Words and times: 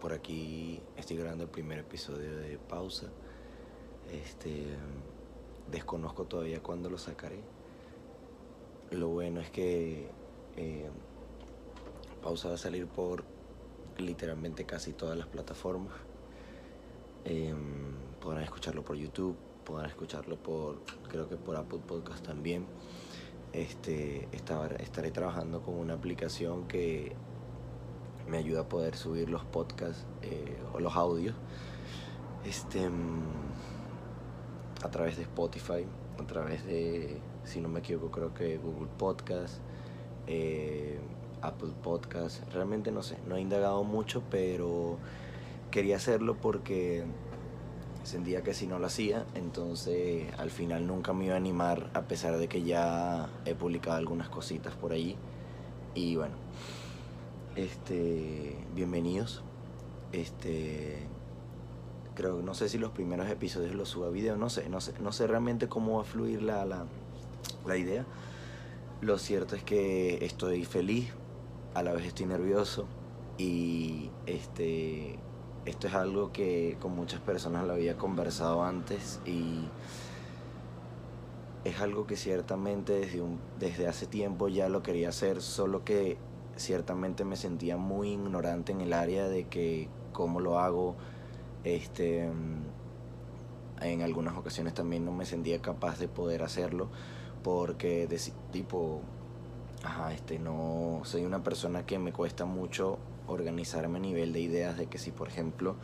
por 0.00 0.12
aquí 0.12 0.80
estoy 0.96 1.18
grabando 1.18 1.44
el 1.44 1.50
primer 1.50 1.78
episodio 1.78 2.36
de 2.38 2.58
Pausa. 2.58 3.08
Este, 4.10 4.64
desconozco 5.70 6.24
todavía 6.24 6.62
cuándo 6.62 6.88
lo 6.88 6.98
sacaré. 6.98 7.40
Lo 8.90 9.08
bueno 9.08 9.40
es 9.40 9.50
que 9.50 10.08
em, 10.56 10.90
Pausa 12.22 12.48
va 12.48 12.54
a 12.54 12.58
salir 12.58 12.86
por 12.86 13.24
literalmente 13.98 14.64
casi 14.64 14.94
todas 14.94 15.16
las 15.16 15.26
plataformas. 15.26 15.94
Em, 17.24 17.94
podrán 18.20 18.42
escucharlo 18.42 18.82
por 18.82 18.96
YouTube, 18.96 19.36
podrán 19.64 19.90
escucharlo 19.90 20.36
por, 20.36 20.82
creo 21.08 21.28
que 21.28 21.36
por 21.36 21.56
Apple 21.56 21.80
Podcast 21.86 22.24
también 22.24 22.66
este, 23.52 24.28
estaré 24.32 25.10
trabajando 25.10 25.62
con 25.62 25.74
una 25.74 25.94
aplicación 25.94 26.66
que 26.66 27.14
me 28.30 28.38
ayuda 28.38 28.60
a 28.60 28.68
poder 28.68 28.96
subir 28.96 29.28
los 29.28 29.44
podcasts 29.44 30.06
eh, 30.22 30.56
o 30.72 30.80
los 30.80 30.94
audios 30.96 31.34
este, 32.44 32.88
a 34.82 34.90
través 34.90 35.16
de 35.16 35.24
Spotify, 35.24 35.84
a 36.18 36.26
través 36.26 36.64
de, 36.64 37.20
si 37.44 37.60
no 37.60 37.68
me 37.68 37.80
equivoco, 37.80 38.10
creo 38.10 38.32
que 38.32 38.56
Google 38.58 38.88
Podcast, 38.98 39.58
eh, 40.26 40.98
Apple 41.42 41.72
Podcast. 41.82 42.42
Realmente 42.52 42.90
no 42.90 43.02
sé, 43.02 43.18
no 43.26 43.36
he 43.36 43.40
indagado 43.40 43.84
mucho, 43.84 44.22
pero 44.30 44.98
quería 45.70 45.96
hacerlo 45.96 46.36
porque 46.36 47.04
sentía 48.02 48.42
que 48.42 48.54
si 48.54 48.66
no 48.66 48.78
lo 48.78 48.86
hacía, 48.86 49.26
entonces 49.34 50.26
al 50.38 50.50
final 50.50 50.86
nunca 50.86 51.12
me 51.12 51.26
iba 51.26 51.34
a 51.34 51.36
animar 51.36 51.90
a 51.94 52.02
pesar 52.02 52.38
de 52.38 52.48
que 52.48 52.62
ya 52.62 53.28
he 53.44 53.54
publicado 53.54 53.96
algunas 53.96 54.28
cositas 54.28 54.74
por 54.74 54.92
allí. 54.92 55.16
Y 55.94 56.16
bueno, 56.16 56.36
este, 57.56 58.56
bienvenidos. 58.74 59.42
Este, 60.12 61.06
creo, 62.14 62.42
no 62.42 62.54
sé 62.54 62.68
si 62.68 62.78
los 62.78 62.90
primeros 62.90 63.28
episodios 63.28 63.74
los 63.74 63.88
suba 63.88 64.08
a 64.08 64.10
video, 64.10 64.36
no 64.36 64.50
sé, 64.50 64.68
no 64.68 64.80
sé, 64.80 64.92
no 65.00 65.12
sé 65.12 65.26
realmente 65.26 65.68
cómo 65.68 65.96
va 65.96 66.02
a 66.02 66.04
fluir 66.04 66.42
la, 66.42 66.64
la, 66.64 66.86
la 67.66 67.76
idea. 67.76 68.06
Lo 69.00 69.18
cierto 69.18 69.56
es 69.56 69.62
que 69.62 70.24
estoy 70.24 70.64
feliz, 70.64 71.12
a 71.74 71.82
la 71.82 71.92
vez 71.92 72.06
estoy 72.06 72.26
nervioso 72.26 72.86
y 73.38 74.10
este 74.26 75.18
esto 75.64 75.86
es 75.86 75.94
algo 75.94 76.32
que 76.32 76.76
con 76.80 76.94
muchas 76.96 77.20
personas 77.20 77.66
lo 77.66 77.74
había 77.74 77.96
conversado 77.96 78.64
antes 78.64 79.20
y 79.26 79.68
es 81.64 81.80
algo 81.80 82.06
que 82.06 82.16
ciertamente 82.16 82.94
desde, 82.94 83.20
un, 83.20 83.38
desde 83.58 83.86
hace 83.86 84.06
tiempo 84.06 84.48
ya 84.48 84.68
lo 84.68 84.82
quería 84.82 85.10
hacer, 85.10 85.42
solo 85.42 85.84
que 85.84 86.16
ciertamente 86.60 87.24
me 87.24 87.36
sentía 87.36 87.76
muy 87.76 88.12
ignorante 88.12 88.72
en 88.72 88.80
el 88.80 88.92
área 88.92 89.28
de 89.28 89.48
que 89.48 89.88
cómo 90.12 90.40
lo 90.40 90.58
hago, 90.58 90.96
este, 91.64 92.30
en 93.80 94.02
algunas 94.02 94.36
ocasiones 94.36 94.74
también 94.74 95.04
no 95.04 95.12
me 95.12 95.26
sentía 95.26 95.60
capaz 95.60 95.98
de 95.98 96.08
poder 96.08 96.42
hacerlo 96.42 96.88
porque 97.42 98.06
de 98.06 98.20
tipo, 98.52 99.00
ajá, 99.82 100.12
este, 100.12 100.38
no, 100.38 101.00
soy 101.04 101.24
una 101.24 101.42
persona 101.42 101.86
que 101.86 101.98
me 101.98 102.12
cuesta 102.12 102.44
mucho 102.44 102.98
organizarme 103.26 103.98
a 103.98 104.02
nivel 104.02 104.32
de 104.32 104.40
ideas 104.40 104.76
de 104.76 104.86
que 104.86 104.98
si 104.98 105.12
por 105.12 105.28
ejemplo 105.28 105.76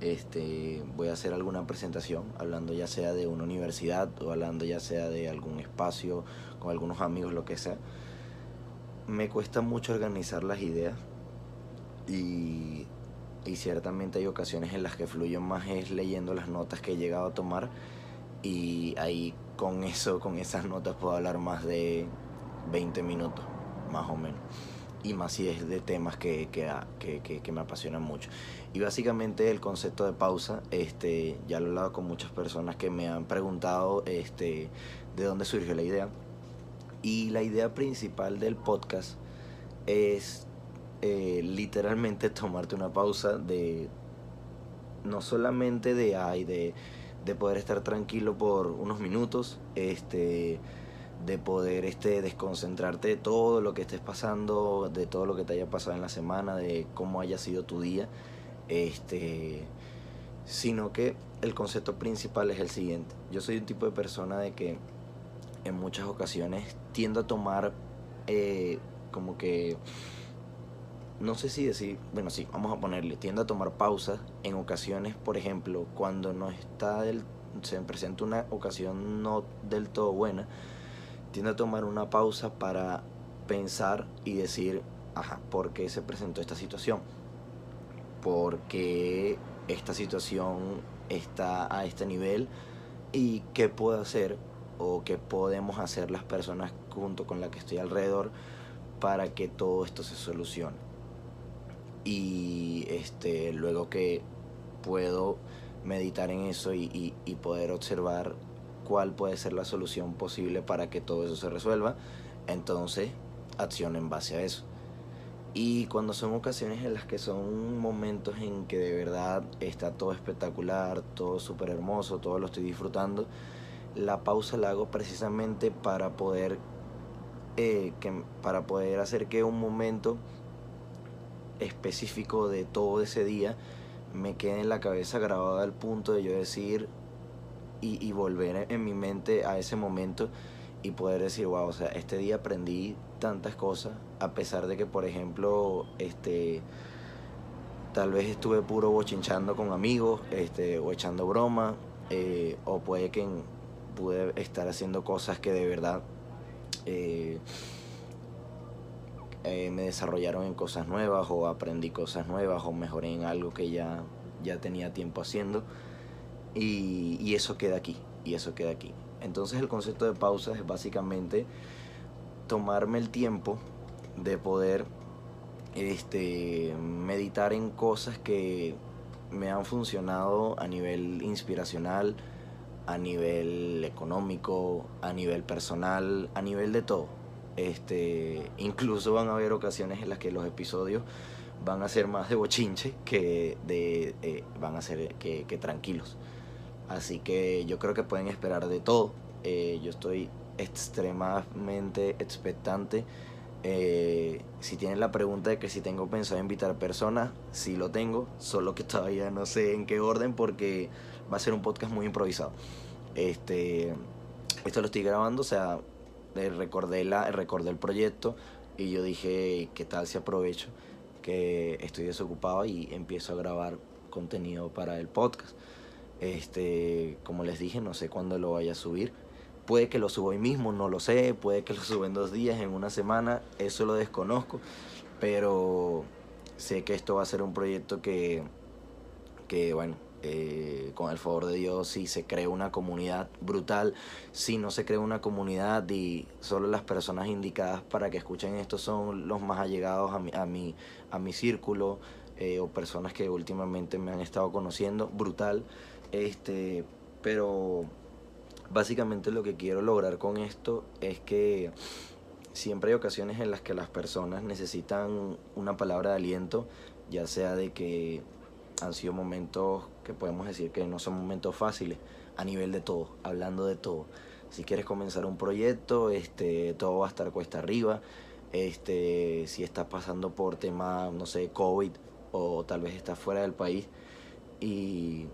este, 0.00 0.82
voy 0.96 1.08
a 1.08 1.12
hacer 1.12 1.32
alguna 1.32 1.66
presentación, 1.66 2.24
hablando 2.38 2.72
ya 2.72 2.86
sea 2.86 3.12
de 3.12 3.26
una 3.26 3.44
universidad 3.44 4.10
o 4.22 4.32
hablando 4.32 4.64
ya 4.64 4.80
sea 4.80 5.08
de 5.08 5.28
algún 5.28 5.60
espacio 5.60 6.24
con 6.58 6.70
algunos 6.70 7.00
amigos, 7.00 7.32
lo 7.32 7.44
que 7.44 7.56
sea, 7.56 7.76
me 9.06 9.28
cuesta 9.28 9.60
mucho 9.60 9.92
organizar 9.92 10.44
las 10.44 10.60
ideas 10.60 10.94
y, 12.08 12.86
ciertamente 13.54 14.18
hay 14.18 14.26
ocasiones 14.26 14.72
en 14.72 14.82
las 14.82 14.96
que 14.96 15.06
fluyo 15.06 15.40
más 15.40 15.68
es 15.68 15.90
leyendo 15.90 16.32
las 16.32 16.48
notas 16.48 16.80
que 16.80 16.92
he 16.92 16.96
llegado 16.96 17.26
a 17.26 17.34
tomar 17.34 17.68
y 18.42 18.94
ahí 18.98 19.34
con 19.56 19.84
eso, 19.84 20.20
con 20.20 20.38
esas 20.38 20.64
notas 20.64 20.96
puedo 20.96 21.16
hablar 21.16 21.38
más 21.38 21.64
de 21.64 22.06
20 22.70 23.02
minutos, 23.02 23.44
más 23.90 24.08
o 24.08 24.16
menos 24.16 24.40
y 25.04 25.14
más 25.14 25.32
si 25.32 25.48
es 25.48 25.68
de 25.68 25.80
temas 25.80 26.16
que, 26.16 26.48
que, 26.50 27.52
me 27.52 27.60
apasionan 27.60 28.02
mucho. 28.02 28.30
Y 28.72 28.80
básicamente 28.80 29.50
el 29.50 29.60
concepto 29.60 30.06
de 30.06 30.12
pausa, 30.12 30.62
este, 30.70 31.38
ya 31.48 31.60
lo 31.60 31.66
he 31.66 31.68
hablado 31.70 31.92
con 31.92 32.06
muchas 32.06 32.30
personas 32.30 32.76
que 32.76 32.90
me 32.90 33.08
han 33.08 33.24
preguntado 33.24 34.04
este, 34.06 34.70
de 35.16 35.24
dónde 35.24 35.44
surgió 35.44 35.74
la 35.74 35.82
idea. 35.82 36.08
Y 37.02 37.30
la 37.30 37.42
idea 37.42 37.74
principal 37.74 38.38
del 38.38 38.56
podcast 38.56 39.16
es 39.86 40.46
eh, 41.00 41.40
literalmente 41.42 42.30
tomarte 42.30 42.74
una 42.74 42.92
pausa 42.92 43.38
de 43.38 43.88
no 45.04 45.20
solamente 45.20 45.94
de, 45.94 46.14
ay, 46.16 46.44
de, 46.44 46.74
de 47.24 47.34
poder 47.34 47.56
estar 47.56 47.82
tranquilo 47.82 48.38
por 48.38 48.68
unos 48.68 49.00
minutos, 49.00 49.58
este 49.74 50.60
de 51.26 51.38
poder 51.38 51.84
este, 51.84 52.20
desconcentrarte 52.20 53.08
de 53.08 53.16
todo 53.16 53.60
lo 53.60 53.74
que 53.74 53.82
estés 53.82 54.00
pasando, 54.00 54.90
de 54.92 55.06
todo 55.06 55.24
lo 55.24 55.36
que 55.36 55.44
te 55.44 55.52
haya 55.52 55.70
pasado 55.70 55.94
en 55.94 56.02
la 56.02 56.08
semana, 56.08 56.56
de 56.56 56.86
cómo 56.94 57.20
haya 57.20 57.38
sido 57.38 57.64
tu 57.64 57.80
día, 57.80 58.08
este, 58.68 59.62
sino 60.44 60.92
que 60.92 61.14
el 61.42 61.54
concepto 61.54 61.96
principal 61.98 62.50
es 62.50 62.58
el 62.58 62.70
siguiente. 62.70 63.14
Yo 63.30 63.40
soy 63.40 63.58
un 63.58 63.66
tipo 63.66 63.86
de 63.86 63.92
persona 63.92 64.38
de 64.38 64.52
que 64.52 64.78
en 65.64 65.74
muchas 65.74 66.06
ocasiones 66.06 66.76
tiendo 66.92 67.20
a 67.20 67.26
tomar 67.26 67.72
eh, 68.26 68.78
como 69.10 69.36
que, 69.36 69.76
no 71.20 71.34
sé 71.34 71.48
si 71.48 71.64
decir, 71.64 71.98
bueno, 72.12 72.30
sí, 72.30 72.48
vamos 72.52 72.72
a 72.72 72.80
ponerle, 72.80 73.16
tiendo 73.16 73.42
a 73.42 73.46
tomar 73.46 73.72
pausas 73.72 74.20
en 74.42 74.54
ocasiones, 74.54 75.14
por 75.14 75.36
ejemplo, 75.36 75.86
cuando 75.94 76.32
no 76.32 76.50
está 76.50 77.02
del, 77.02 77.22
se 77.62 77.80
presenta 77.82 78.24
una 78.24 78.46
ocasión 78.50 79.22
no 79.22 79.44
del 79.68 79.88
todo 79.88 80.12
buena, 80.12 80.48
tiende 81.30 81.52
a 81.52 81.56
tomar 81.56 81.84
una 81.84 82.10
pausa 82.10 82.54
para 82.54 83.02
pensar 83.46 84.06
y 84.24 84.34
decir, 84.34 84.82
ajá, 85.14 85.40
¿por 85.50 85.72
qué 85.72 85.88
se 85.88 86.02
presentó 86.02 86.40
esta 86.40 86.54
situación? 86.54 87.00
¿Por 88.22 88.58
qué 88.60 89.38
esta 89.68 89.94
situación 89.94 90.80
está 91.08 91.74
a 91.74 91.84
este 91.84 92.06
nivel? 92.06 92.48
¿Y 93.12 93.40
qué 93.52 93.68
puedo 93.68 94.00
hacer 94.00 94.38
o 94.84 95.04
qué 95.04 95.18
podemos 95.18 95.78
hacer 95.78 96.10
las 96.10 96.24
personas 96.24 96.72
junto 96.90 97.26
con 97.26 97.40
las 97.40 97.50
que 97.50 97.58
estoy 97.58 97.78
alrededor 97.78 98.30
para 99.00 99.34
que 99.34 99.48
todo 99.48 99.84
esto 99.84 100.02
se 100.02 100.14
solucione? 100.14 100.76
Y 102.04 102.86
este, 102.88 103.52
luego 103.52 103.88
que 103.88 104.22
puedo 104.82 105.38
meditar 105.84 106.30
en 106.30 106.46
eso 106.46 106.74
y, 106.74 107.14
y 107.24 107.34
poder 107.36 107.70
observar 107.70 108.34
cuál 108.84 109.14
puede 109.14 109.36
ser 109.36 109.52
la 109.52 109.64
solución 109.64 110.14
posible 110.14 110.62
para 110.62 110.90
que 110.90 111.00
todo 111.00 111.24
eso 111.24 111.36
se 111.36 111.48
resuelva. 111.48 111.96
Entonces, 112.46 113.10
acción 113.58 113.96
en 113.96 114.08
base 114.08 114.36
a 114.36 114.42
eso. 114.42 114.64
Y 115.54 115.84
cuando 115.86 116.14
son 116.14 116.32
ocasiones 116.32 116.82
en 116.82 116.94
las 116.94 117.04
que 117.04 117.18
son 117.18 117.78
momentos 117.78 118.38
en 118.38 118.66
que 118.66 118.78
de 118.78 118.94
verdad 118.94 119.42
está 119.60 119.92
todo 119.92 120.12
espectacular, 120.12 121.02
todo 121.14 121.38
súper 121.40 121.68
hermoso, 121.68 122.18
todo 122.18 122.38
lo 122.38 122.46
estoy 122.46 122.62
disfrutando, 122.62 123.26
la 123.94 124.24
pausa 124.24 124.56
la 124.56 124.70
hago 124.70 124.90
precisamente 124.90 125.70
para 125.70 126.10
poder, 126.10 126.58
eh, 127.56 127.92
que, 128.00 128.22
para 128.42 128.66
poder 128.66 129.00
hacer 129.00 129.26
que 129.26 129.44
un 129.44 129.58
momento 129.58 130.16
específico 131.60 132.48
de 132.48 132.64
todo 132.64 133.02
ese 133.02 133.24
día 133.24 133.56
me 134.12 134.34
quede 134.36 134.60
en 134.60 134.68
la 134.68 134.80
cabeza 134.80 135.18
grabado 135.18 135.58
al 135.58 135.72
punto 135.72 136.12
de 136.12 136.22
yo 136.22 136.32
decir, 136.32 136.88
y, 137.82 138.12
volver 138.12 138.66
en 138.70 138.84
mi 138.84 138.94
mente 138.94 139.44
a 139.44 139.58
ese 139.58 139.74
momento 139.74 140.28
y 140.82 140.92
poder 140.92 141.20
decir, 141.20 141.46
wow, 141.48 141.66
o 141.66 141.72
sea, 141.72 141.88
este 141.88 142.16
día 142.16 142.36
aprendí 142.36 142.96
tantas 143.18 143.56
cosas, 143.56 143.92
a 144.20 144.34
pesar 144.34 144.68
de 144.68 144.76
que, 144.76 144.86
por 144.86 145.04
ejemplo, 145.04 145.86
este, 145.98 146.62
tal 147.92 148.12
vez 148.12 148.28
estuve 148.28 148.62
puro 148.62 148.90
bochinchando 148.90 149.56
con 149.56 149.72
amigos, 149.72 150.20
este, 150.30 150.78
o 150.78 150.92
echando 150.92 151.26
broma, 151.26 151.74
eh, 152.10 152.56
o 152.64 152.78
puede 152.78 153.10
que 153.10 153.26
pude 153.94 154.32
estar 154.40 154.68
haciendo 154.68 155.04
cosas 155.04 155.38
que 155.38 155.52
de 155.52 155.66
verdad 155.66 156.02
eh, 156.86 157.38
eh, 159.44 159.70
me 159.72 159.82
desarrollaron 159.82 160.44
en 160.44 160.54
cosas 160.54 160.86
nuevas, 160.86 161.26
o 161.30 161.46
aprendí 161.46 161.90
cosas 161.90 162.28
nuevas, 162.28 162.62
o 162.64 162.72
mejoré 162.72 163.12
en 163.12 163.24
algo 163.24 163.52
que 163.52 163.70
ya, 163.70 164.04
ya 164.42 164.60
tenía 164.60 164.92
tiempo 164.92 165.20
haciendo. 165.20 165.64
Y, 166.54 167.34
eso 167.34 167.56
queda 167.56 167.76
aquí, 167.76 167.96
y 168.24 168.34
eso 168.34 168.54
queda 168.54 168.70
aquí. 168.70 168.92
Entonces 169.20 169.60
el 169.60 169.68
concepto 169.68 170.04
de 170.04 170.18
pausa 170.18 170.52
es 170.52 170.66
básicamente 170.66 171.46
tomarme 172.46 172.98
el 172.98 173.08
tiempo 173.08 173.58
de 174.16 174.36
poder 174.36 174.84
este, 175.74 176.74
meditar 176.76 177.52
en 177.52 177.70
cosas 177.70 178.18
que 178.18 178.74
me 179.30 179.50
han 179.50 179.64
funcionado 179.64 180.60
a 180.60 180.68
nivel 180.68 181.22
inspiracional, 181.22 182.16
a 182.86 182.98
nivel 182.98 183.84
económico, 183.84 184.86
a 185.00 185.12
nivel 185.12 185.42
personal, 185.42 186.30
a 186.34 186.42
nivel 186.42 186.72
de 186.72 186.82
todo. 186.82 187.06
Este, 187.56 188.50
incluso 188.58 189.12
van 189.12 189.28
a 189.28 189.32
haber 189.32 189.52
ocasiones 189.52 190.02
en 190.02 190.08
las 190.08 190.18
que 190.18 190.32
los 190.32 190.46
episodios 190.46 191.02
van 191.64 191.82
a 191.82 191.88
ser 191.88 192.08
más 192.08 192.28
de 192.28 192.34
bochinche 192.34 192.94
que 193.04 193.56
de 193.66 194.14
eh, 194.22 194.42
van 194.60 194.76
a 194.76 194.82
ser 194.82 195.14
que, 195.16 195.58
tranquilos. 195.60 196.16
Así 196.88 197.18
que 197.18 197.64
yo 197.66 197.78
creo 197.78 197.94
que 197.94 198.02
pueden 198.02 198.28
esperar 198.28 198.66
de 198.68 198.80
todo. 198.80 199.12
Eh, 199.44 199.80
yo 199.82 199.90
estoy 199.90 200.28
extremadamente 200.58 202.16
expectante. 202.18 203.04
Eh, 203.64 204.40
si 204.60 204.76
tienen 204.76 204.98
la 204.98 205.12
pregunta 205.12 205.50
de 205.50 205.58
que 205.58 205.68
si 205.68 205.80
tengo 205.80 206.08
pensado 206.08 206.40
invitar 206.40 206.76
personas, 206.78 207.30
sí 207.52 207.76
lo 207.76 207.90
tengo, 207.90 208.28
solo 208.38 208.74
que 208.74 208.84
todavía 208.84 209.30
no 209.30 209.46
sé 209.46 209.74
en 209.74 209.86
qué 209.86 210.00
orden 210.00 210.34
porque 210.34 210.90
va 211.32 211.36
a 211.36 211.40
ser 211.40 211.54
un 211.54 211.62
podcast 211.62 211.92
muy 211.92 212.06
improvisado. 212.06 212.52
Este, 213.14 213.94
esto 214.64 214.80
lo 214.80 214.86
estoy 214.86 215.02
grabando, 215.02 215.42
o 215.42 215.44
sea, 215.44 215.80
recordé, 216.34 217.04
la, 217.04 217.30
recordé 217.30 217.70
el 217.70 217.76
proyecto 217.76 218.36
y 218.76 218.90
yo 218.90 219.02
dije, 219.02 219.68
¿qué 219.74 219.84
tal 219.84 220.06
si 220.06 220.18
aprovecho 220.18 220.68
que 221.20 221.78
estoy 221.80 222.04
desocupado 222.04 222.64
y 222.64 222.88
empiezo 222.92 223.34
a 223.34 223.36
grabar 223.36 223.78
contenido 224.10 224.70
para 224.70 224.98
el 224.98 225.08
podcast? 225.08 225.54
Este, 226.20 227.18
como 227.24 227.44
les 227.44 227.58
dije, 227.58 227.80
no 227.80 227.94
sé 227.94 228.08
cuándo 228.08 228.38
lo 228.38 228.52
vaya 228.52 228.72
a 228.72 228.76
subir. 228.76 229.12
Puede 229.66 229.88
que 229.88 229.98
lo 229.98 230.08
suba 230.08 230.30
hoy 230.30 230.38
mismo, 230.38 230.72
no 230.72 230.88
lo 230.88 231.00
sé. 231.00 231.34
Puede 231.34 231.64
que 231.64 231.74
lo 231.74 231.82
suba 231.82 232.06
en 232.06 232.14
dos 232.14 232.32
días, 232.32 232.60
en 232.60 232.70
una 232.70 232.90
semana. 232.90 233.42
Eso 233.58 233.84
lo 233.84 233.94
desconozco. 233.94 234.60
Pero 235.20 236.04
sé 236.56 236.84
que 236.84 236.94
esto 236.94 237.16
va 237.16 237.22
a 237.22 237.26
ser 237.26 237.42
un 237.42 237.54
proyecto 237.54 238.02
que, 238.02 238.42
que 239.48 239.72
bueno, 239.74 239.96
eh, 240.24 240.92
con 240.94 241.10
el 241.10 241.18
favor 241.18 241.46
de 241.46 241.54
Dios, 241.54 241.88
si 241.88 242.06
se 242.06 242.24
crea 242.24 242.48
una 242.48 242.70
comunidad 242.70 243.28
brutal, 243.40 243.94
si 244.30 244.56
no 244.56 244.70
se 244.70 244.84
crea 244.84 245.00
una 245.00 245.20
comunidad 245.20 245.88
y 245.90 246.28
solo 246.38 246.68
las 246.68 246.82
personas 246.82 247.26
indicadas 247.26 247.82
para 247.82 248.08
que 248.08 248.18
escuchen 248.18 248.54
esto 248.54 248.78
son 248.78 249.26
los 249.26 249.40
más 249.40 249.58
allegados 249.58 250.12
a 250.12 250.20
mi, 250.20 250.30
a 250.32 250.46
mi, 250.46 250.76
a 251.10 251.18
mi 251.18 251.32
círculo 251.32 251.98
eh, 252.36 252.60
o 252.60 252.68
personas 252.68 253.12
que 253.12 253.28
últimamente 253.28 253.98
me 253.98 254.12
han 254.12 254.20
estado 254.20 254.52
conociendo, 254.52 255.08
brutal. 255.08 255.64
Este, 256.12 256.84
pero 257.20 257.86
básicamente 258.72 259.30
lo 259.30 259.42
que 259.42 259.56
quiero 259.56 259.82
lograr 259.82 260.18
con 260.18 260.36
esto 260.36 260.84
es 261.00 261.20
que 261.20 261.70
siempre 262.52 262.90
hay 262.90 262.94
ocasiones 262.94 263.40
en 263.40 263.50
las 263.50 263.60
que 263.60 263.74
las 263.74 263.88
personas 263.88 264.42
necesitan 264.42 265.36
una 265.56 265.76
palabra 265.76 266.10
de 266.10 266.16
aliento, 266.16 266.66
ya 267.10 267.26
sea 267.26 267.54
de 267.54 267.72
que 267.72 268.22
han 268.80 268.94
sido 268.94 269.12
momentos 269.12 269.84
que 270.04 270.14
podemos 270.14 270.46
decir 270.46 270.70
que 270.70 270.86
no 270.86 270.98
son 270.98 271.14
momentos 271.14 271.54
fáciles 271.54 271.98
a 272.36 272.44
nivel 272.44 272.72
de 272.72 272.80
todo, 272.80 273.10
hablando 273.22 273.66
de 273.66 273.76
todo. 273.76 274.06
Si 274.50 274.64
quieres 274.64 274.84
comenzar 274.84 275.24
un 275.24 275.36
proyecto, 275.36 276.10
este, 276.10 276.74
todo 276.74 276.98
va 276.98 277.06
a 277.06 277.08
estar 277.08 277.30
cuesta 277.30 277.58
arriba. 277.58 278.00
Este, 278.52 279.46
si 279.46 279.64
estás 279.64 279.86
pasando 279.86 280.34
por 280.34 280.56
tema, 280.56 281.10
no 281.10 281.24
sé, 281.24 281.50
COVID 281.50 281.92
o 282.32 282.64
tal 282.64 282.82
vez 282.82 282.94
estás 282.94 283.18
fuera 283.18 283.42
del 283.42 283.54
país 283.54 283.86
y, 284.60 285.26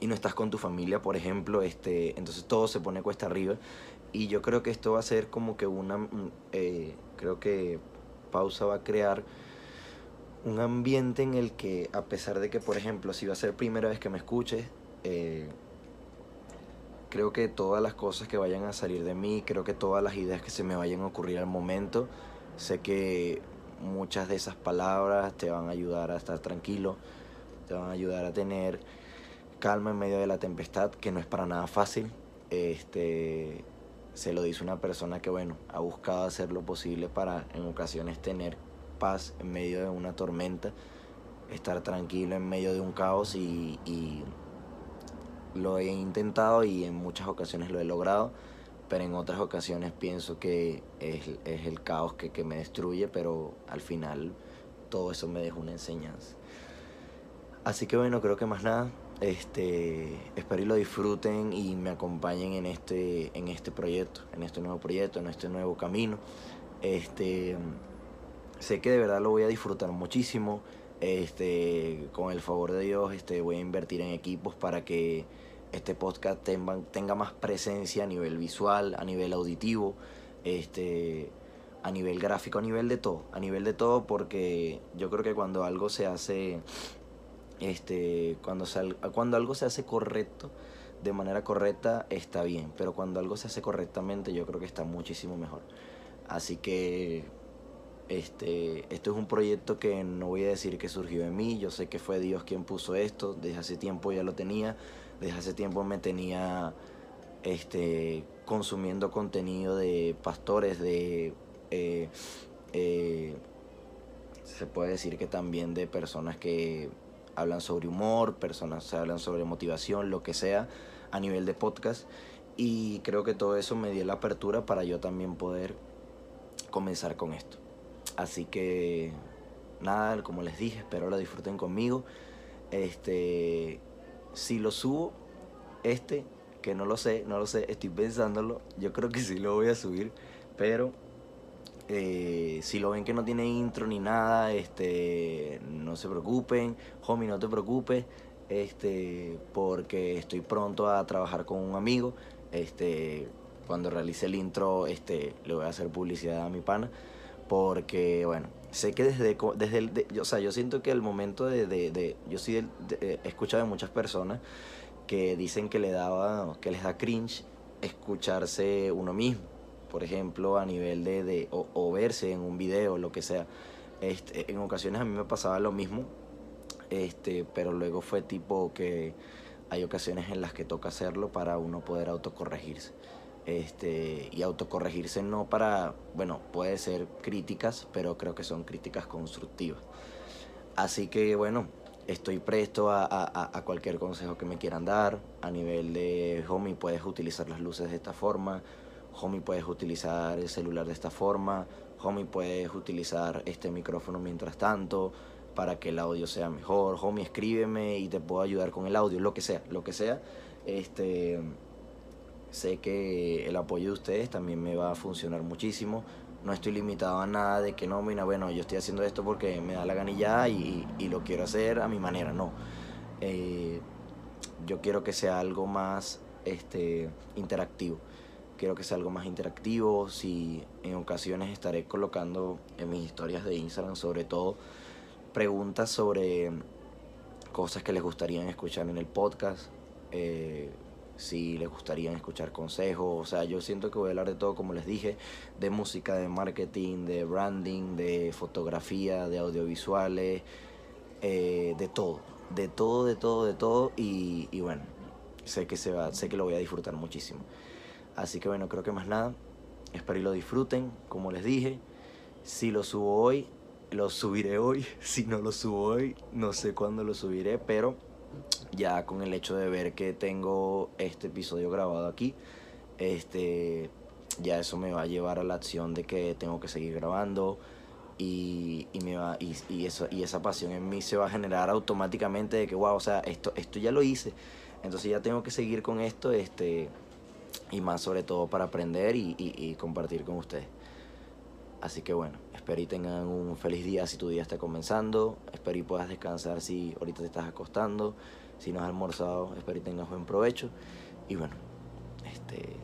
y 0.00 0.06
no 0.06 0.14
estás 0.14 0.34
con 0.34 0.50
tu 0.50 0.58
familia, 0.58 1.02
por 1.02 1.16
ejemplo, 1.16 1.62
este, 1.62 2.18
entonces 2.18 2.44
todo 2.44 2.68
se 2.68 2.80
pone 2.80 3.02
cuesta 3.02 3.26
arriba. 3.26 3.56
Y 4.12 4.28
yo 4.28 4.40
creo 4.42 4.62
que 4.62 4.70
esto 4.70 4.92
va 4.92 5.00
a 5.00 5.02
ser 5.02 5.28
como 5.28 5.56
que 5.56 5.66
una, 5.66 6.08
eh, 6.52 6.94
creo 7.16 7.40
que 7.40 7.78
pausa 8.30 8.64
va 8.64 8.76
a 8.76 8.84
crear 8.84 9.22
un 10.44 10.60
ambiente 10.60 11.22
en 11.22 11.34
el 11.34 11.52
que, 11.52 11.90
a 11.92 12.02
pesar 12.02 12.38
de 12.38 12.48
que, 12.48 12.60
por 12.60 12.76
ejemplo, 12.76 13.12
si 13.12 13.26
va 13.26 13.32
a 13.32 13.36
ser 13.36 13.54
primera 13.54 13.88
vez 13.88 13.98
que 13.98 14.08
me 14.08 14.18
escuches, 14.18 14.66
eh, 15.04 15.48
creo 17.10 17.32
que 17.32 17.48
todas 17.48 17.82
las 17.82 17.94
cosas 17.94 18.28
que 18.28 18.36
vayan 18.36 18.64
a 18.64 18.72
salir 18.72 19.04
de 19.04 19.14
mí, 19.14 19.42
creo 19.44 19.64
que 19.64 19.74
todas 19.74 20.02
las 20.02 20.14
ideas 20.16 20.42
que 20.42 20.50
se 20.50 20.62
me 20.62 20.76
vayan 20.76 21.00
a 21.00 21.06
ocurrir 21.06 21.38
al 21.38 21.46
momento, 21.46 22.08
sé 22.56 22.80
que 22.80 23.42
muchas 23.80 24.28
de 24.28 24.36
esas 24.36 24.54
palabras 24.54 25.34
te 25.34 25.50
van 25.50 25.68
a 25.68 25.72
ayudar 25.72 26.10
a 26.10 26.16
estar 26.16 26.38
tranquilo, 26.38 26.96
te 27.66 27.74
van 27.74 27.88
a 27.88 27.92
ayudar 27.92 28.24
a 28.24 28.32
tener 28.32 28.80
calma 29.58 29.90
en 29.90 29.98
medio 29.98 30.18
de 30.18 30.26
la 30.26 30.38
tempestad, 30.38 30.90
que 30.90 31.12
no 31.12 31.20
es 31.20 31.26
para 31.26 31.46
nada 31.46 31.66
fácil. 31.66 32.10
Este, 32.50 33.64
se 34.14 34.32
lo 34.32 34.42
dice 34.42 34.64
una 34.64 34.80
persona 34.80 35.20
que, 35.20 35.30
bueno, 35.30 35.56
ha 35.68 35.80
buscado 35.80 36.24
hacer 36.24 36.52
lo 36.52 36.62
posible 36.62 37.08
para 37.08 37.46
en 37.54 37.66
ocasiones 37.66 38.20
tener 38.20 38.56
paz 38.98 39.34
en 39.38 39.52
medio 39.52 39.80
de 39.80 39.88
una 39.88 40.14
tormenta, 40.14 40.72
estar 41.50 41.80
tranquilo 41.82 42.36
en 42.36 42.48
medio 42.48 42.72
de 42.72 42.80
un 42.80 42.92
caos 42.92 43.34
y, 43.34 43.78
lo 45.54 45.78
he 45.78 45.86
intentado 45.86 46.62
y 46.62 46.84
en 46.84 46.94
muchas 46.94 47.26
ocasiones 47.26 47.70
lo 47.70 47.80
he 47.80 47.84
logrado, 47.84 48.32
pero 48.88 49.02
en 49.02 49.14
otras 49.14 49.40
ocasiones 49.40 49.92
pienso 49.92 50.38
que 50.38 50.82
es, 51.00 51.26
el 51.44 51.82
caos 51.82 52.12
que, 52.12 52.30
que, 52.30 52.44
me 52.44 52.56
destruye, 52.56 53.08
pero 53.08 53.54
al 53.66 53.80
final 53.80 54.34
todo 54.88 55.10
eso 55.10 55.26
me 55.26 55.40
deja 55.40 55.58
una 55.58 55.72
enseñanza. 55.72 56.36
Así 57.64 57.86
que 57.86 57.96
bueno, 57.96 58.20
creo 58.20 58.36
que 58.36 58.46
más 58.46 58.62
nada, 58.62 58.90
este, 59.20 60.16
espero 60.36 60.62
y 60.62 60.64
lo 60.64 60.74
disfruten 60.76 61.52
y 61.52 61.74
me 61.74 61.90
acompañen 61.90 62.52
en 62.52 62.66
este, 62.66 63.30
en 63.34 63.48
este 63.48 63.70
proyecto, 63.70 64.22
en 64.32 64.42
este 64.42 64.60
nuevo 64.60 64.78
proyecto, 64.78 65.18
en 65.18 65.26
este 65.26 65.48
nuevo 65.48 65.76
camino. 65.76 66.18
Este, 66.82 67.56
sé 68.60 68.80
que 68.80 68.90
de 68.90 68.98
verdad 68.98 69.20
lo 69.20 69.30
voy 69.30 69.42
a 69.42 69.48
disfrutar 69.48 69.90
muchísimo. 69.90 70.62
Este, 71.00 72.08
con 72.12 72.32
el 72.32 72.40
favor 72.40 72.72
de 72.72 72.80
Dios, 72.80 73.14
este, 73.14 73.40
voy 73.40 73.56
a 73.56 73.60
invertir 73.60 74.00
en 74.00 74.08
equipos 74.08 74.56
para 74.56 74.84
que 74.84 75.26
este 75.70 75.94
podcast 75.94 76.42
tenga, 76.42 76.78
tenga 76.90 77.14
más 77.14 77.32
presencia 77.32 78.04
a 78.04 78.06
nivel 78.06 78.36
visual, 78.36 78.96
a 78.98 79.04
nivel 79.04 79.32
auditivo, 79.32 79.94
este, 80.44 81.30
a 81.82 81.90
nivel 81.90 82.18
gráfico, 82.18 82.58
a 82.58 82.62
nivel 82.62 82.88
de 82.88 82.96
todo, 82.96 83.22
a 83.32 83.38
nivel 83.38 83.64
de 83.64 83.74
todo, 83.74 84.06
porque 84.06 84.80
yo 84.96 85.10
creo 85.10 85.22
que 85.22 85.34
cuando 85.34 85.64
algo 85.64 85.88
se 85.88 86.06
hace, 86.06 86.60
este, 87.60 88.36
cuando, 88.42 88.64
cuando 89.12 89.36
algo 89.36 89.54
se 89.54 89.64
hace 89.64 89.84
correcto, 89.84 90.50
de 91.02 91.12
manera 91.12 91.44
correcta, 91.44 92.06
está 92.10 92.42
bien, 92.42 92.72
pero 92.76 92.92
cuando 92.92 93.20
algo 93.20 93.36
se 93.36 93.46
hace 93.46 93.62
correctamente, 93.62 94.32
yo 94.32 94.46
creo 94.46 94.58
que 94.60 94.66
está 94.66 94.84
muchísimo 94.84 95.36
mejor. 95.36 95.62
Así 96.28 96.56
que 96.56 97.24
este, 98.08 98.84
esto 98.92 99.12
es 99.12 99.16
un 99.16 99.26
proyecto 99.26 99.78
que 99.78 100.02
no 100.02 100.28
voy 100.28 100.44
a 100.44 100.48
decir 100.48 100.78
que 100.78 100.88
surgió 100.88 101.22
de 101.22 101.30
mí, 101.30 101.58
yo 101.58 101.70
sé 101.70 101.88
que 101.88 101.98
fue 101.98 102.18
Dios 102.20 102.44
quien 102.44 102.64
puso 102.64 102.94
esto, 102.94 103.34
desde 103.34 103.58
hace 103.58 103.76
tiempo 103.76 104.12
ya 104.12 104.22
lo 104.22 104.34
tenía, 104.34 104.76
desde 105.20 105.38
hace 105.38 105.54
tiempo 105.54 105.84
me 105.84 105.98
tenía 105.98 106.74
este, 107.42 108.24
consumiendo 108.44 109.10
contenido 109.10 109.76
de 109.76 110.16
pastores, 110.22 110.80
de... 110.80 111.34
Eh, 111.70 112.08
eh, 112.72 113.34
se 114.44 114.66
puede 114.66 114.90
decir 114.90 115.18
que 115.18 115.26
también 115.26 115.74
de 115.74 115.86
personas 115.86 116.36
que 116.36 116.88
hablan 117.36 117.60
sobre 117.60 117.88
humor, 117.88 118.36
personas 118.36 118.92
hablan 118.94 119.18
sobre 119.18 119.44
motivación, 119.44 120.10
lo 120.10 120.22
que 120.22 120.34
sea, 120.34 120.68
a 121.10 121.20
nivel 121.20 121.46
de 121.46 121.54
podcast. 121.54 122.06
Y 122.56 123.00
creo 123.00 123.24
que 123.24 123.34
todo 123.34 123.56
eso 123.56 123.76
me 123.76 123.90
dio 123.90 124.04
la 124.04 124.14
apertura 124.14 124.66
para 124.66 124.84
yo 124.84 125.00
también 125.00 125.36
poder 125.36 125.74
comenzar 126.70 127.16
con 127.16 127.32
esto. 127.32 127.58
Así 128.16 128.44
que 128.44 129.12
nada, 129.80 130.22
como 130.22 130.42
les 130.42 130.58
dije, 130.58 130.78
espero 130.80 131.08
lo 131.08 131.16
disfruten 131.16 131.56
conmigo. 131.56 132.04
Este, 132.70 133.80
si 134.32 134.58
lo 134.58 134.70
subo, 134.70 135.12
este, 135.84 136.24
que 136.62 136.74
no 136.74 136.84
lo 136.84 136.96
sé, 136.96 137.24
no 137.26 137.38
lo 137.38 137.46
sé, 137.46 137.66
estoy 137.70 137.90
pensándolo, 137.90 138.60
yo 138.76 138.92
creo 138.92 139.08
que 139.08 139.20
sí 139.20 139.38
lo 139.38 139.54
voy 139.54 139.68
a 139.68 139.74
subir, 139.74 140.12
pero 140.56 140.92
eh, 141.88 142.60
si 142.62 142.78
lo 142.78 142.90
ven 142.90 143.04
que 143.04 143.14
no 143.14 143.24
tiene 143.24 143.46
intro 143.46 143.86
ni 143.86 143.98
nada, 143.98 144.52
este, 144.52 145.60
no 145.70 145.96
se 145.96 146.08
preocupen, 146.08 146.76
homie, 147.06 147.28
no 147.28 147.38
te 147.38 147.48
preocupes, 147.48 148.04
este, 148.48 149.38
porque 149.52 150.18
estoy 150.18 150.40
pronto 150.40 150.90
a 150.90 151.04
trabajar 151.06 151.44
con 151.44 151.58
un 151.58 151.74
amigo, 151.74 152.14
este, 152.52 153.28
cuando 153.66 153.90
realice 153.90 154.26
el 154.26 154.34
intro, 154.34 154.86
este, 154.86 155.34
le 155.44 155.54
voy 155.54 155.64
a 155.64 155.68
hacer 155.68 155.88
publicidad 155.88 156.44
a 156.44 156.48
mi 156.48 156.60
pana 156.60 156.90
porque, 157.48 158.26
bueno, 158.26 158.48
sé 158.70 158.92
que 158.92 159.02
desde, 159.02 159.36
desde 159.56 159.78
el, 159.78 160.06
o 160.20 160.24
sea, 160.24 160.38
yo 160.38 160.52
siento 160.52 160.82
que 160.82 160.90
el 160.90 161.02
momento 161.02 161.46
de, 161.46 161.66
de, 161.66 162.16
yo 162.28 162.38
sí 162.38 162.68
he 163.00 163.20
escuchado 163.24 163.64
de 163.64 163.68
muchas 163.68 163.90
personas 163.90 164.40
que 165.06 165.36
dicen 165.36 165.68
que 165.68 165.78
le 165.78 165.90
daba, 165.90 166.56
que 166.60 166.70
les 166.70 166.82
da 166.82 166.98
cringe 166.98 167.44
escucharse 167.80 168.92
uno 168.92 169.12
mismo, 169.14 169.42
por 169.90 170.04
ejemplo, 170.04 170.58
a 170.58 170.66
nivel 170.66 171.04
de, 171.04 171.24
de 171.24 171.48
o, 171.50 171.92
verse 171.92 172.32
en 172.32 172.40
un 172.40 172.58
video, 172.58 172.98
lo 172.98 173.12
que 173.12 173.22
sea. 173.22 173.46
Este, 174.00 174.50
en 174.50 174.58
ocasiones 174.58 175.00
a 175.00 175.04
mí 175.04 175.16
me 175.16 175.24
pasaba 175.24 175.58
lo 175.58 175.72
mismo, 175.72 176.04
este, 176.90 177.44
pero 177.54 177.72
luego 177.72 178.00
fue 178.00 178.22
tipo 178.22 178.72
que 178.72 179.12
hay 179.70 179.82
ocasiones 179.84 180.30
en 180.30 180.40
las 180.40 180.52
que 180.52 180.64
toca 180.64 180.88
hacerlo 180.88 181.30
para 181.32 181.58
uno 181.58 181.80
poder 181.80 182.08
autocorregirse 182.08 182.92
este, 183.48 184.28
y 184.30 184.42
autocorregirse 184.42 185.22
no 185.22 185.48
para, 185.48 185.94
bueno, 186.14 186.40
puede 186.52 186.76
ser 186.76 187.06
críticas, 187.22 187.88
pero 187.92 188.18
creo 188.18 188.34
que 188.34 188.44
son 188.44 188.64
críticas 188.64 189.06
constructivas. 189.06 189.80
Así 190.76 191.08
que 191.08 191.34
bueno, 191.34 191.66
estoy 192.06 192.40
presto 192.40 192.90
a, 192.90 193.06
a, 193.10 193.64
cualquier 193.64 193.98
consejo 193.98 194.36
que 194.36 194.44
me 194.44 194.58
quieran 194.58 194.84
dar. 194.84 195.18
A 195.40 195.50
nivel 195.50 195.94
de 195.94 196.44
homie, 196.46 196.74
puedes 196.74 197.02
utilizar 197.04 197.48
las 197.48 197.60
luces 197.60 197.90
de 197.90 197.96
esta 197.96 198.12
forma 198.12 198.62
homie 199.20 199.40
puedes 199.40 199.66
utilizar 199.66 200.38
el 200.38 200.48
celular 200.48 200.86
de 200.86 200.92
esta 200.92 201.10
forma, 201.10 201.66
homie 202.02 202.24
puedes 202.24 202.72
utilizar 202.74 203.42
este 203.46 203.70
micrófono 203.70 204.18
mientras 204.18 204.56
tanto 204.56 205.12
para 205.54 205.78
que 205.78 205.88
el 205.88 205.98
audio 205.98 206.26
sea 206.26 206.50
mejor, 206.50 206.96
homie 207.00 207.24
escríbeme 207.24 207.98
y 207.98 208.08
te 208.08 208.20
puedo 208.20 208.42
ayudar 208.42 208.70
con 208.70 208.86
el 208.86 208.94
audio, 208.94 209.18
lo 209.18 209.34
que 209.34 209.40
sea, 209.40 209.62
lo 209.70 209.82
que 209.82 209.92
sea. 209.92 210.22
Este, 210.66 211.40
sé 212.50 212.76
que 212.78 213.46
el 213.46 213.56
apoyo 213.56 213.86
de 213.86 213.92
ustedes 213.92 214.30
también 214.30 214.62
me 214.62 214.76
va 214.76 214.92
a 214.92 214.94
funcionar 214.94 215.42
muchísimo. 215.42 216.04
No 216.44 216.52
estoy 216.52 216.72
limitado 216.72 217.20
a 217.20 217.26
nada 217.26 217.60
de 217.60 217.72
que 217.72 217.88
no, 217.88 218.00
mira, 218.02 218.22
bueno, 218.24 218.50
yo 218.50 218.60
estoy 218.60 218.78
haciendo 218.78 219.02
esto 219.02 219.24
porque 219.24 219.60
me 219.60 219.72
da 219.72 219.84
la 219.84 219.94
ganilla 219.94 220.46
y, 220.48 220.86
lo 221.10 221.24
quiero 221.24 221.44
hacer 221.44 221.80
a 221.80 221.88
mi 221.88 221.98
manera, 221.98 222.32
no. 222.32 222.52
Eh, 223.20 223.80
yo 224.64 224.80
quiero 224.80 225.02
que 225.02 225.12
sea 225.12 225.40
algo 225.40 225.66
más 225.66 226.20
este, 226.44 227.10
interactivo 227.34 227.98
quiero 228.58 228.74
que 228.74 228.84
sea 228.84 228.98
algo 228.98 229.10
más 229.10 229.24
interactivo. 229.24 230.10
Si 230.10 230.62
en 230.82 230.96
ocasiones 230.96 231.50
estaré 231.50 231.84
colocando 231.84 232.58
en 232.76 232.90
mis 232.90 233.04
historias 233.06 233.44
de 233.44 233.54
Instagram, 233.54 233.96
sobre 233.96 234.24
todo, 234.24 234.56
preguntas 235.32 235.88
sobre 235.90 236.50
cosas 237.52 237.82
que 237.82 237.94
les 237.94 238.02
gustaría 238.02 238.46
escuchar 238.48 238.88
en 238.90 238.98
el 238.98 239.06
podcast. 239.06 239.70
Eh, 240.10 240.70
si 241.16 241.58
les 241.58 241.68
gustaría 241.68 242.12
escuchar 242.12 242.52
consejos. 242.52 243.20
O 243.20 243.24
sea, 243.24 243.44
yo 243.44 243.60
siento 243.60 243.90
que 243.90 243.98
voy 243.98 244.08
a 244.08 244.10
hablar 244.10 244.28
de 244.28 244.34
todo, 244.34 244.54
como 244.54 244.72
les 244.72 244.86
dije, 244.86 245.16
de 245.58 245.70
música, 245.70 246.14
de 246.14 246.28
marketing, 246.28 247.06
de 247.06 247.24
branding, 247.24 247.96
de 247.96 248.32
fotografía, 248.32 249.28
de 249.28 249.38
audiovisuales, 249.38 250.42
eh, 251.22 251.74
de 251.78 251.88
todo. 251.88 252.20
De 252.54 252.68
todo, 252.68 253.04
de 253.04 253.16
todo, 253.16 253.44
de 253.44 253.54
todo. 253.54 253.92
Y, 253.96 254.48
y 254.52 254.60
bueno, 254.60 254.82
sé 255.44 255.66
que, 255.66 255.76
se 255.76 255.92
va, 255.92 256.12
sé 256.12 256.28
que 256.28 256.36
lo 256.36 256.44
voy 256.44 256.54
a 256.54 256.58
disfrutar 256.58 256.94
muchísimo. 256.94 257.40
Así 258.18 258.40
que 258.40 258.48
bueno, 258.48 258.68
creo 258.68 258.82
que 258.82 258.90
más 258.90 259.06
nada. 259.06 259.32
Espero 259.92 260.18
y 260.18 260.22
lo 260.22 260.32
disfruten, 260.32 260.90
como 261.08 261.30
les 261.30 261.44
dije. 261.44 261.78
Si 262.42 262.72
lo 262.72 262.82
subo 262.82 263.22
hoy, 263.22 263.46
lo 263.92 264.10
subiré 264.10 264.58
hoy. 264.58 264.84
Si 265.00 265.24
no 265.24 265.38
lo 265.38 265.52
subo 265.52 265.84
hoy, 265.84 266.16
no 266.32 266.52
sé 266.52 266.74
cuándo 266.74 267.04
lo 267.04 267.14
subiré, 267.14 267.58
pero 267.58 267.94
ya 268.72 269.06
con 269.06 269.22
el 269.22 269.32
hecho 269.34 269.56
de 269.56 269.68
ver 269.68 269.94
que 269.94 270.12
tengo 270.12 270.90
este 270.98 271.28
episodio 271.28 271.70
grabado 271.70 272.08
aquí, 272.08 272.34
este, 272.98 273.88
ya 274.42 274.58
eso 274.58 274.76
me 274.76 274.92
va 274.92 275.02
a 275.02 275.06
llevar 275.06 275.38
a 275.38 275.44
la 275.44 275.54
acción 275.54 275.94
de 275.94 276.02
que 276.02 276.34
tengo 276.34 276.58
que 276.58 276.66
seguir 276.66 276.94
grabando 276.94 277.58
y, 278.18 278.88
y 278.92 279.00
me 279.00 279.16
va, 279.16 279.36
y, 279.38 279.86
eso, 279.86 280.08
y 280.10 280.24
esa 280.24 280.42
pasión 280.42 280.72
en 280.72 280.88
mí 280.88 281.02
se 281.02 281.16
va 281.16 281.26
a 281.26 281.30
generar 281.30 281.70
automáticamente 281.70 282.56
de 282.56 282.66
que, 282.66 282.74
wow, 282.74 282.96
o 282.96 283.00
sea, 283.00 283.20
esto, 283.20 283.52
esto 283.54 283.78
ya 283.78 283.92
lo 283.92 284.02
hice, 284.02 284.32
entonces 284.82 285.08
ya 285.08 285.22
tengo 285.22 285.44
que 285.44 285.52
seguir 285.52 285.82
con 285.82 286.00
esto, 286.00 286.32
este 286.32 286.90
y 287.70 287.80
más 287.80 288.00
sobre 288.00 288.22
todo 288.22 288.48
para 288.48 288.64
aprender 288.64 289.16
y, 289.16 289.76
compartir 289.78 290.24
con 290.24 290.36
ustedes. 290.36 290.66
Así 291.80 292.02
que 292.02 292.12
bueno, 292.12 292.38
espero 292.54 292.80
y 292.80 292.86
tengan 292.86 293.28
un 293.28 293.56
feliz 293.56 293.84
día 293.84 294.06
si 294.06 294.16
tu 294.16 294.28
día 294.28 294.42
está 294.42 294.58
comenzando, 294.58 295.38
espero 295.52 295.78
y 295.78 295.82
puedas 295.82 296.08
descansar 296.08 296.60
si 296.60 296.94
ahorita 296.98 297.20
te 297.20 297.26
estás 297.26 297.46
acostando, 297.46 298.16
si 298.58 298.72
no 298.72 298.80
has 298.80 298.86
almorzado, 298.86 299.54
espero 299.56 299.78
y 299.78 299.82
tengas 299.82 300.08
buen 300.08 300.24
provecho. 300.24 300.70
Y 301.28 301.36
bueno, 301.36 301.54
este 302.32 302.76